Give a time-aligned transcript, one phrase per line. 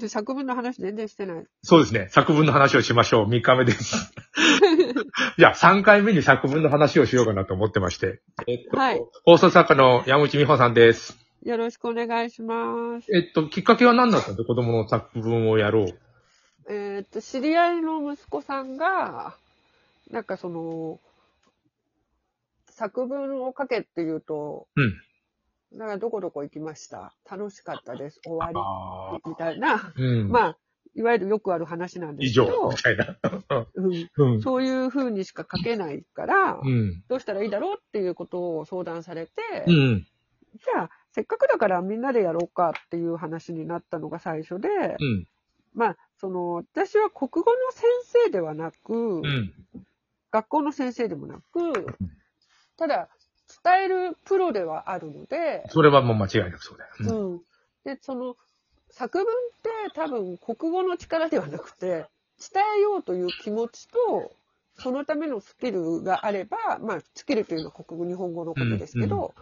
[0.00, 1.44] で作文の話全然してない。
[1.62, 2.08] そうですね。
[2.10, 3.28] 作文の話をしましょう。
[3.28, 4.12] 3日目です。
[5.38, 8.20] じゃあ、3回目に作文の話をしようかなと思ってまして。
[8.46, 11.18] えっと、はい放送作家の山内美穂さんです。
[11.42, 13.14] よろしくお願いします。
[13.14, 15.86] えっと、きっかけは何だったんで子供の作文をやろう。
[16.68, 19.36] えーっと、知り合いの息子さんが、
[20.10, 21.00] なんかその、
[22.68, 24.94] 作文を書けって言うと、うん。
[25.72, 27.14] だからどこどこ行きました？
[27.30, 28.20] 楽しかったです。
[28.24, 28.50] 終わ。
[29.24, 29.30] り？
[29.30, 30.28] みたいな、うん。
[30.28, 30.56] まあ、
[30.94, 34.40] いわゆるよくある話なんで以すけど上、み、たいな。
[34.42, 37.04] そういう風にしか書けないから、うん。
[37.08, 39.32] どうしたらいいだろうっていうことを相談されて、
[39.68, 40.06] うん。
[40.54, 45.28] じゃあ、せっかくだからみんなでやろうかっていう話になったのが最初で、うん。
[45.72, 47.84] まあ、その、私は国語の先
[48.24, 49.54] 生ではなく、うん。
[50.32, 51.96] 学校の先生でもなく、
[52.76, 53.08] ただ、
[53.64, 56.90] 伝えるプロではあるので、それはもう間違いなくそうだよ。
[57.00, 57.40] うんうん。
[57.84, 58.36] で、その、
[58.90, 59.26] 作文っ
[59.62, 62.06] て多分国語の力ではなくて、
[62.52, 64.32] 伝えようという気持ちと、
[64.78, 69.34] そのためのスキルがあれば、まあ、スキルというのは国語、日本語のことですけど、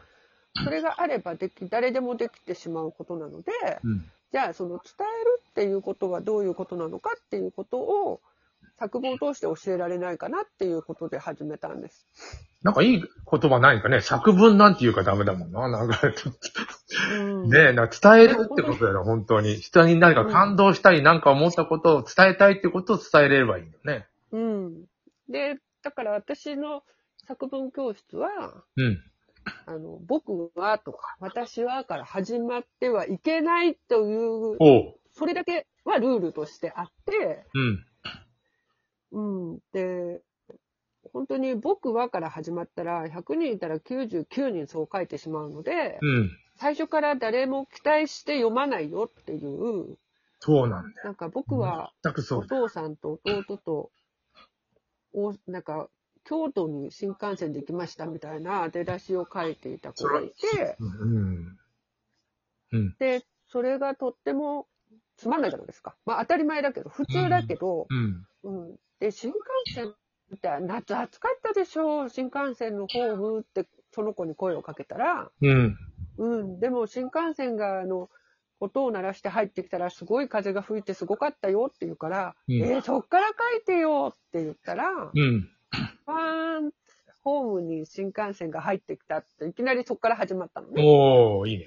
[0.65, 3.53] それがあればでき、誰でもできてしまうことなので、
[3.85, 4.11] うん。
[4.33, 8.21] じゃあその伝えるっていうことはどういうことなのかっていうことを
[8.79, 12.07] 作文を通して教えられないかなっていうことで始めたんです。
[12.63, 14.01] なんかいい言葉ないかね。
[14.01, 15.69] 作文なんて言うかダメだもんな。
[15.69, 16.01] なんか、
[17.13, 19.57] うん、ねえ、な伝えるってことだよ、本当に。
[19.57, 24.07] 人に何か感動したり、何か思ったことを伝えたいってことを伝えれればいいんだよね。
[24.33, 24.85] うん。
[25.29, 26.83] で、だから私の
[27.27, 28.29] 作文教室は、
[28.77, 29.03] うん。
[29.67, 34.95] あの、僕はとか、私はから始まってはいけないという。
[35.13, 37.85] それだけはルールとしてあって、うん。
[39.13, 39.59] うん。
[39.73, 40.21] で、
[41.13, 46.31] 本当に僕はから始まったら、100人いたら99人そう書いてしまうので、うん。
[46.57, 49.97] 最初から誰も期待して読まないよっていう、
[50.41, 51.05] そうなんだよ。
[51.05, 51.93] なんか僕は
[52.35, 52.43] お。
[52.43, 53.91] 父さんと弟と、
[55.15, 55.89] おなんか
[56.25, 61.59] 京都に新幹線で行きましたみたいな出だしを書いていた子がいて、うん。
[62.73, 62.97] うん。
[62.99, 64.67] で、それがとっても
[65.17, 65.97] つまんないじゃないですか。
[66.05, 68.27] まあ当たり前だけど、普通だけど、うん。
[68.43, 68.77] うん。
[69.01, 75.77] で、新幹線って夏暑かったでしょ新幹線のホームってその子に声をかけたら、うん。
[76.19, 78.11] うん、でも新幹線が、あの、
[78.61, 85.49] 音を鳴らして入ってきたら、すごい風が吹いてすごかったよって言うから、うんえーそっから書いてよって言ったら、うん。
[86.05, 86.71] パーン、
[87.23, 90.83] ホームに新幹線が入ってきたって、いきなりそっから始まったのね。
[90.85, 91.67] おー、いいね。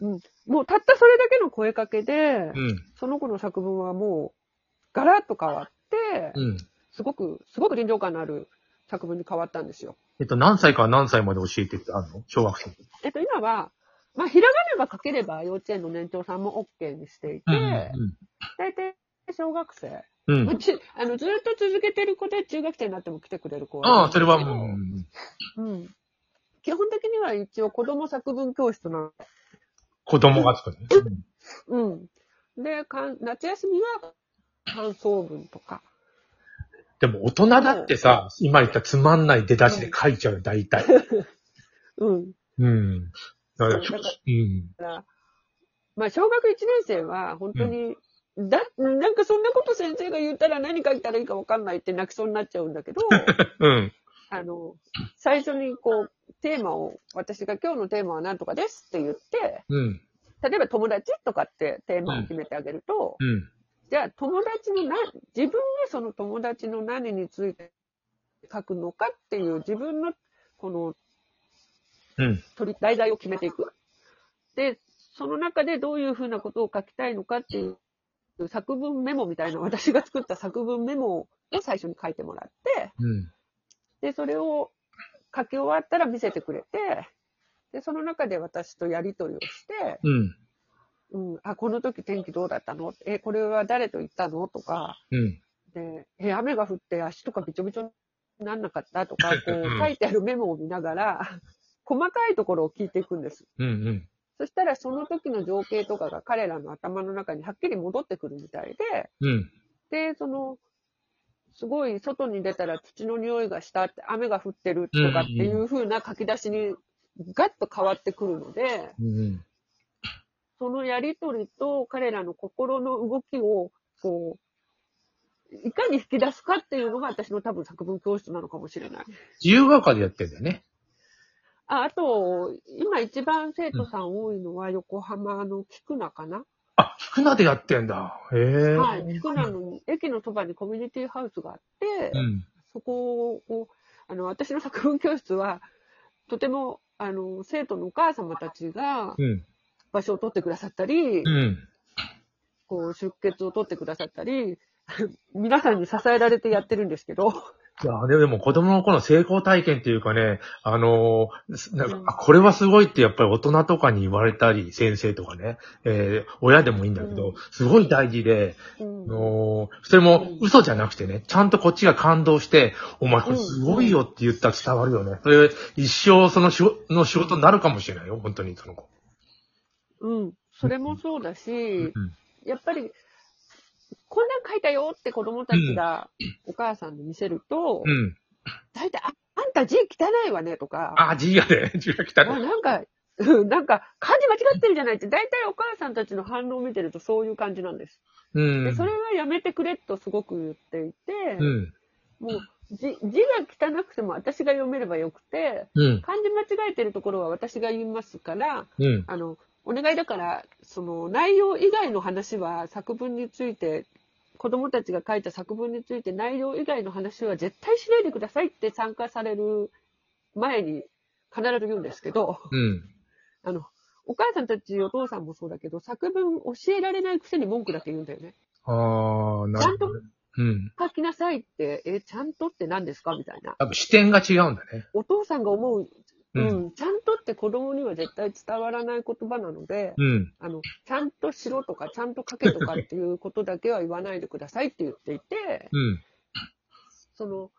[0.00, 0.20] うん。
[0.46, 2.84] もうたったそれだけの声かけで、うん。
[2.96, 4.38] その子の作文はもう、
[4.92, 6.56] ガラッと変わって、うん。
[6.92, 8.48] すごく、すごく臨場感のある
[8.88, 9.96] 作文に変わったんですよ。
[10.20, 12.22] えっと、何歳から何歳まで教えてってあるの？
[12.28, 12.70] 小学生。
[13.02, 13.72] えっと、今は、
[14.14, 17.44] まあ、ひらがなが書ければ幼稚園の年長さんも OK にしていて、
[18.58, 18.94] 大体
[19.32, 20.04] 小学生。
[20.28, 20.48] うん。
[20.48, 25.06] あのずっと続けてる子で中学生になっても来てくれる子ああ、それはうもん、
[25.56, 25.88] う、うん。
[26.62, 29.12] 基本的には一応子供作文教室なの。
[30.04, 30.86] 子供が作るね。
[31.68, 32.06] うん。
[32.56, 34.12] で、かん夏休みは
[34.66, 35.82] 感想文とか。
[37.02, 40.84] でも大人だってさ、今言ったつまんない出だしで書いちゃうよ、大体。
[41.98, 42.32] うん。
[42.58, 43.10] うん。
[43.58, 44.68] だからそうだかうん。
[44.78, 45.04] だから
[45.96, 47.96] まあ、小学1年生は本当に、
[48.38, 53.00] だ、なんかそんなこと先生が言ったら何書いたらいいかわかんないって泣きそうになっちゃうんだけど、
[53.58, 53.92] うん。
[54.30, 54.76] あの、
[55.16, 60.00] 最初にこう、テーマを、私が今日のテーマは何とかですって言って、うん。
[60.40, 63.50] 例えば友達とかってテーマを決めてあげると、うん。
[63.92, 64.98] じゃあ友達の何、
[65.36, 67.72] 自分はその友達の何について
[68.50, 70.14] 書くのかっていう自分の
[70.56, 70.94] この
[72.16, 72.42] うん。
[72.56, 73.70] 取り題材を決めていく。
[74.56, 74.78] で、
[75.12, 81.28] その中でどういうふうなことを書きたいのかっていう作文メモみたいな、私が作った作文メモを
[81.60, 83.30] 最初に書いてもらって、うん。
[84.00, 84.72] で、それを
[85.36, 87.08] 書き終わったら見せてくれて、
[87.72, 90.36] で、その中で私とやり取りをして、うん。
[91.12, 92.94] うん、あ、この時天気どうだったの？
[93.06, 94.48] え、これは誰と行ったの？
[94.48, 95.42] とか、うん。
[95.74, 97.84] で、え、雨が降って足とかびちょびちょ
[98.40, 99.06] になんなかった？
[99.06, 101.20] とか、 こうんう書いてあるメモを見ながら、
[101.84, 103.46] 細かいところを聞いていくんです。
[103.58, 103.68] うん。
[103.88, 104.08] うん。
[104.38, 109.52] そしたらその時の情景とかが彼らの頭の中にはっきり戻ってくるみたいで、うん。
[109.90, 110.58] で、その、
[111.54, 116.76] すごい外に出たら土の匂いがしたって、雨が降ってるとかっていう風な書き出しに
[117.34, 119.44] ガッと変わってくるので、うん。
[120.62, 124.38] そのやりとりと彼らの心の動きを、こ
[125.50, 129.04] う、いかに引き出すかっていうのが私の多分作文教室なのかもしれない。
[129.42, 130.62] 自由が丘でやってんだよね。
[131.66, 136.44] ああと、今一番生徒さん多いのは横浜の菊名かな
[136.96, 138.20] 菊名でやってんだ。
[138.32, 138.76] へえ。
[138.76, 139.14] はい。
[139.14, 142.44] 菊名の駅のそばにコミュニティハウスがあって、うん。
[142.72, 143.68] そこを、
[144.06, 145.60] あの、私の作文教室は、
[146.30, 149.44] とても、あの、生徒のお母様たちがうん。
[149.92, 151.68] 場所を取ってくださったり、うん。
[152.66, 154.58] こう、出血を取ってくださったり、
[155.34, 157.32] 皆さんに支えられてやってるんですけど、
[157.82, 167.34] いや、でも子供の頃の成功体験っていうかね、あのーなんかこれはすごいってやっぱり大人とかに言われたり、先生とかね、えー親でもいいんだけど、うん。
[167.50, 169.04] すごい大事で、うん。
[169.04, 175.18] あのーそれも嘘じゃなくてね、ちゃんとこっちが感動して、お前これすごいよって言ったら伝わるよね。
[175.22, 178.86] それ一生その仕事の仕事になるかもしれないよ、本当にその子。
[180.02, 181.92] うん、それもそうだし、うん。
[182.44, 182.90] やっぱり、
[184.08, 186.10] こんなん書いたよって子供たちが
[186.44, 188.16] お母さんに見せると、うん。
[188.74, 192.44] 大体、あ、あんた字汚いわねとか、あ、字がね、 字が来たあね。
[192.44, 192.82] なんか、
[193.18, 198.00] うんなんか、漢字間違ってるじゃないって、大体お母さんたちの反応を見てるとそういう感じなんです。
[198.34, 198.64] うん。
[198.64, 201.74] で、それはやめてくれとすごく言っていて、うん。
[202.18, 202.40] もう
[202.70, 206.02] 字、字が汚くても私が読めればよくて、うん。
[206.02, 209.04] 漢字間違えてるところは私が言いますから、うん。
[209.06, 213.86] あの、お願いだから、その内容以外の話は作文について、
[214.38, 219.70] 子供たちが書いた作文について内容以外の話は絶対しないでくださいって参加される
[220.34, 220.82] 前に
[221.34, 222.82] 必ず言うんですけど、うん。
[223.44, 223.64] あの、
[224.04, 228.34] お母さんたち、お父さんもそうだけど、作文教えられないくせに文句だけ言うんだよね。
[228.64, 230.08] ああ、なるほどね。
[230.38, 230.72] うん。
[230.78, 233.14] 書きなさいって、え、ちゃんとって何ですか？
[233.16, 233.54] みたいな。
[233.58, 234.86] 多分視点が違うんだね。
[234.94, 235.88] お父さんが思う、
[236.34, 240.32] ううんん、ちゃんとって子供には絶対伝わらない言葉なので、うん。
[240.38, 246.00] あの、ちゃんとしろとか、ちゃんと書けとかっていうことだけは言わないでくださいって言っていて、うん。
[247.14, 247.50] その、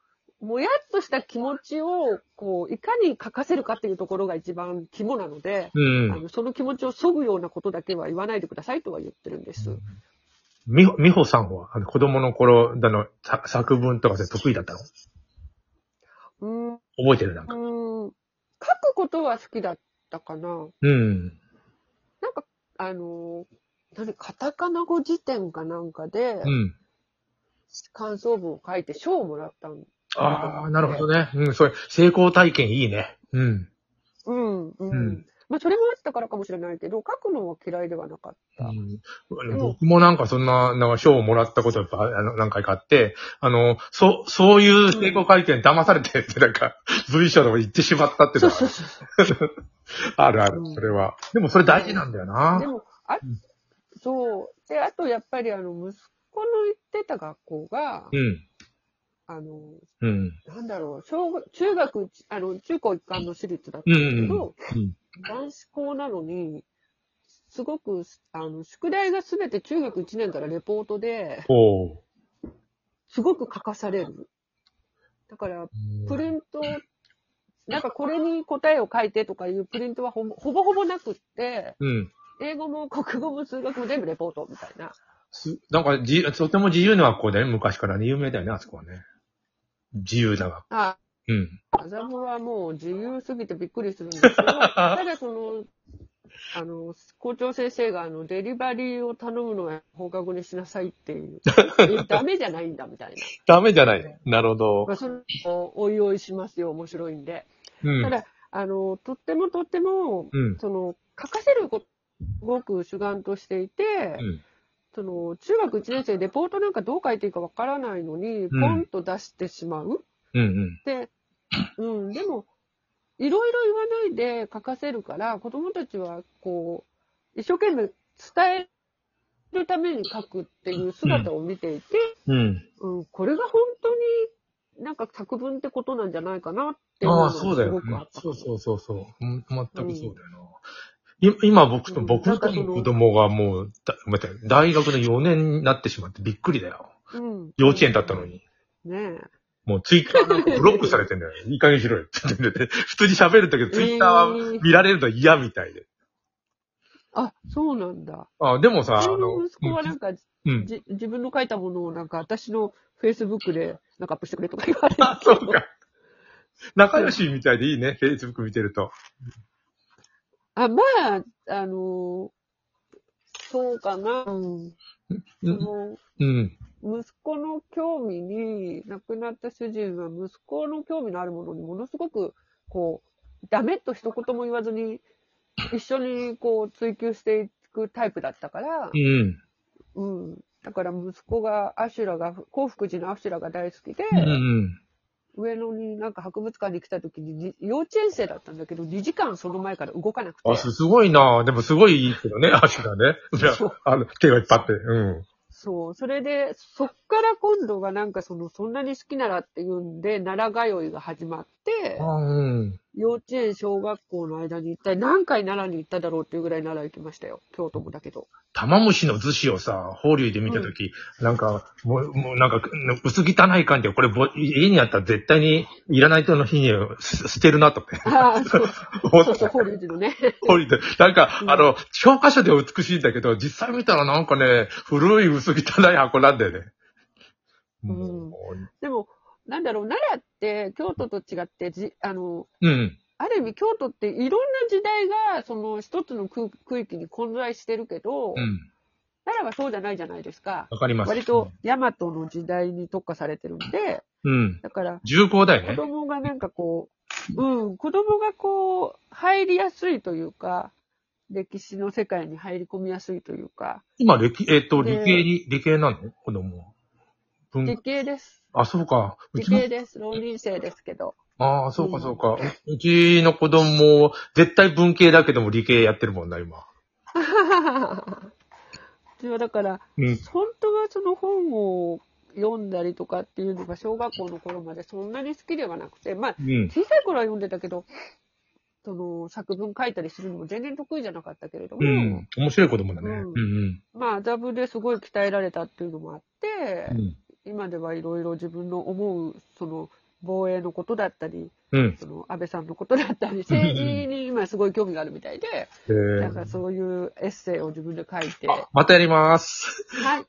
[0.41, 6.11] もやっとした気持ちを、こう、いかに書かせるかっていうところが一番肝なので、うん。
[6.11, 9.69] あのその気持ちを削ぐようなことだけは言わないでくださいとは言ってるんです。
[10.65, 14.79] みほ、みほさんは、あの、子供の頃、だの、さ作文とかで得意だったの？
[16.41, 17.55] うん、覚えてるなんか。
[17.55, 18.11] うん、
[18.93, 19.77] ことは好きだっ
[20.09, 20.67] たかな。
[20.81, 21.23] うん。
[22.21, 22.45] なんか、
[22.77, 23.45] あの、
[23.95, 26.75] 何、カタカナ語辞典かなんかで、うん。
[27.91, 29.83] 感想文を書いて賞をもらったん
[30.15, 31.29] ああ、なるほどね。
[31.33, 33.17] うん、それ、成功体験いいね。
[33.31, 33.69] うん。
[34.25, 34.89] うん、うん。
[34.89, 38.65] うんまあ、それもあったからかもしれないけど、書くのは嫌いではなかった。
[38.65, 46.75] うん僕もなんかそんな、なんか賞をもらったことやっぱ、あの、何回かあって、あの、そう、そういう成功体験騙されてって、なんか、
[47.07, 48.83] 随所でも言ってしまったっていうのそうそ
[49.23, 49.51] うそう。
[50.17, 51.17] はあるあるう、んそれは。
[51.33, 52.65] でもそれ大事なんだよなで。
[52.65, 53.39] も、あうん、
[54.01, 54.69] そう。
[54.69, 55.99] で、あとやっぱりあの、息
[56.31, 58.39] 子の行ってた学校が、うん。
[59.27, 60.31] あの、うん。
[60.47, 64.77] なんだろう、小学、中学、あの、中高一貫の私立だったうんだけど、ん。
[64.77, 64.93] うん。
[65.27, 66.63] 男子校なのに、
[67.49, 71.43] すごく、あの、宿題がすべて中学1年からレポートで。
[73.07, 74.27] すごく書かされる。
[75.29, 75.69] だから、
[76.07, 76.61] プリント、
[77.67, 82.11] なんかこれに答えを書いてとかいうプリントはほぼほぼほぼなくって、うん。
[82.41, 84.91] 英語も国語も数学も全部レポートみたいな。
[85.31, 88.05] すなんかじ、とても自由な学校だよね、昔からね。
[88.05, 89.03] 有名だよね、あそこはね。
[89.93, 90.65] 自由な学校。
[90.69, 90.97] あ、
[91.27, 91.49] うん。
[91.71, 95.63] 麻布はもう自由すぎてびっくりするんですけど、 ただその、
[96.55, 101.41] あの、校長先生があの、デリバリーを頼むのは放課後にしなさいっていう。
[101.79, 103.15] えダメじゃないんだみたいな。
[103.45, 104.19] ダメじゃない。
[104.25, 104.95] なるほどまあ、。
[104.95, 107.45] それをおいおいしますよ、面白いんで。
[107.83, 108.03] うん。
[108.03, 110.57] ただ、あの、とってもとっても、うん。
[110.59, 111.85] その、書かせること、
[112.39, 113.83] すごく主眼としていて、
[114.19, 114.41] うん。
[114.93, 120.03] その、中学1年生、レポートなんかどう書いていいかわからないのに、んポンと出してしまう。
[120.33, 120.41] うん。
[120.41, 120.81] うん。
[120.85, 121.09] で、
[121.77, 122.45] うん、でも、
[123.17, 126.85] いろいろ言わないで書かせるから、子供たちは、こ
[127.35, 127.93] う、一生懸命伝
[128.61, 128.69] え
[129.51, 131.97] るために書くっていう姿を見ていて、
[132.27, 132.69] うん。
[132.81, 137.81] うん、これが本当になんか作文ってことなんじゃないかなっていうのああ、がすそうだよご。
[137.81, 138.21] くあった。
[138.21, 138.97] そうそうそうそう。
[139.21, 140.42] うん全くそうだよな。
[141.23, 146.91] い今僕と、うん僕の子供がもう、だ待って大学の4年になってしまってびっくりだよ。
[147.13, 147.51] うん。
[147.57, 148.41] 幼稚園だったのに。
[148.83, 149.21] ねえ。
[149.65, 151.31] もうツイッターなんかブロックされてんだよ。
[151.47, 152.67] いい加減にしろよって言ってて。
[152.67, 155.85] 普通に喋るんだけど、ツイッターはえー見られるの嫌みたいで。
[157.13, 158.27] あ、そうなんだ。
[158.39, 160.09] あでもさ、あの、の息子はなんか、
[160.45, 160.65] うん。
[160.65, 164.99] じ自分の書いたものをなんか私のフェイスブックでなんかアップしてくれとか言われて。
[165.03, 165.65] あ、そうか。
[166.75, 168.91] 仲良しみたいでいいね、フェイスブック見てると。
[170.55, 172.31] あ、まあ、あの
[173.51, 174.23] そうかな。
[174.25, 174.73] うん。
[175.43, 175.59] うそん。
[175.59, 176.57] のうん。
[176.83, 182.35] 息子の興味に、亡くなった主人は息子の興味のあるものにものすごく、
[182.69, 183.03] こ
[183.43, 185.01] う、ダメと一言も言わずに、
[185.71, 189.43] 一緒にこう追求していくタイプだったから、うん。
[189.95, 190.05] う
[190.35, 190.41] ん。
[190.63, 194.79] だから息子が、アシュラが、幸福寺のアシュラが大好きで、うんうん。
[195.35, 200.49] 上野になんか博物館に来た時にに、幼稚園生だったんだけど、2時間その前から動かなくて。
[200.49, 203.17] あ、すすごいなでもすごいいいけどね、 足がね。
[203.83, 204.73] あの、手がいっぱいあって。
[204.73, 205.25] うん。
[205.49, 205.93] そう。
[205.93, 211.47] それで、そっから今度がなんかその、そんなに好きならっていうんで、奈良通いが始まっ
[211.99, 212.03] う
[212.63, 212.79] ん。
[212.95, 217.41] 幼稚園、小学校の間に一体何回奈良に行っただろうっていうぐらい奈良行きましたよ。
[217.55, 218.27] 京都もだけど。
[218.53, 222.61] 玉虫の寿司をさ、法隆で見たとき、なんか、もう、もうなんか、
[223.03, 228.67] 薄汚い感じで、これぼ、家にあったら絶対にいらない人の日にす捨てるなとかああ、そう
[229.25, 230.15] そうそう、法隆寺のね。
[230.41, 230.79] 法隆で。
[230.99, 235.55] なんか、うんあの、教科書では美しいんだけど、実際見たらなんかね、古い薄汚
[235.91, 236.59] い箱なんだよね。
[237.85, 238.33] うんも
[238.81, 239.07] でも、
[239.47, 242.97] なんだろう、奈良って京都と違って、じ、あの、ううん。
[243.17, 248.59] ある意味京都っていろんな時代が、その一つの区区域に混在してるけど、うん。
[249.25, 250.67] 奈良はそうじゃないじゃないですか。
[250.69, 251.09] わかります。
[251.09, 254.59] 割と大和の時代に特化されてるんで、うん。
[254.61, 255.75] だから重厚だよ子ね。
[255.75, 256.89] 供がなんかこ
[257.37, 260.71] う、うん、子供がこう、入りやすいというか、
[261.29, 265.97] 歴史の世界に入り込みやすいというか、今、歴、えっ、と、で理系に、理系なの？
[266.11, 266.65] 子供は。
[267.53, 268.43] 文理系です。
[268.51, 269.17] あ、そうか。
[269.31, 269.99] うちの理系です。
[269.99, 271.15] 浪人生ですけど。
[271.37, 272.37] ああ、そうか、そうか。
[272.65, 276.57] うちの子供、絶対文系だけども理系やってるもんな、今。
[276.57, 277.21] う
[279.21, 280.17] ちはだから、うん。
[280.31, 281.99] 本当はその本を
[282.35, 286.69] 読んだりとかっていうのが小学校の頃までそんなに好きではなくて、まあ、うん。
[286.69, 287.85] 小さい頃は読んでたけど、
[288.85, 292.27] その作文書いたりするのも全然得意じゃなかったけれども、うん。
[292.37, 293.09] 面白い子供だね。
[293.09, 297.17] ううんんまあ、麻布ですごい鍛えられたっていうのもあって、うん。
[297.45, 297.51] うん。
[297.51, 299.89] 今ではいろいろ自分の思う、その、
[300.21, 301.97] 防衛のことだったり、うん。
[301.99, 309.85] その、安倍さんのことだったり、 政治に今すごい興味があるみたいで、えーなんかそういうエッセイを自分で書いて、あまたやります。
[310.03, 310.25] はい。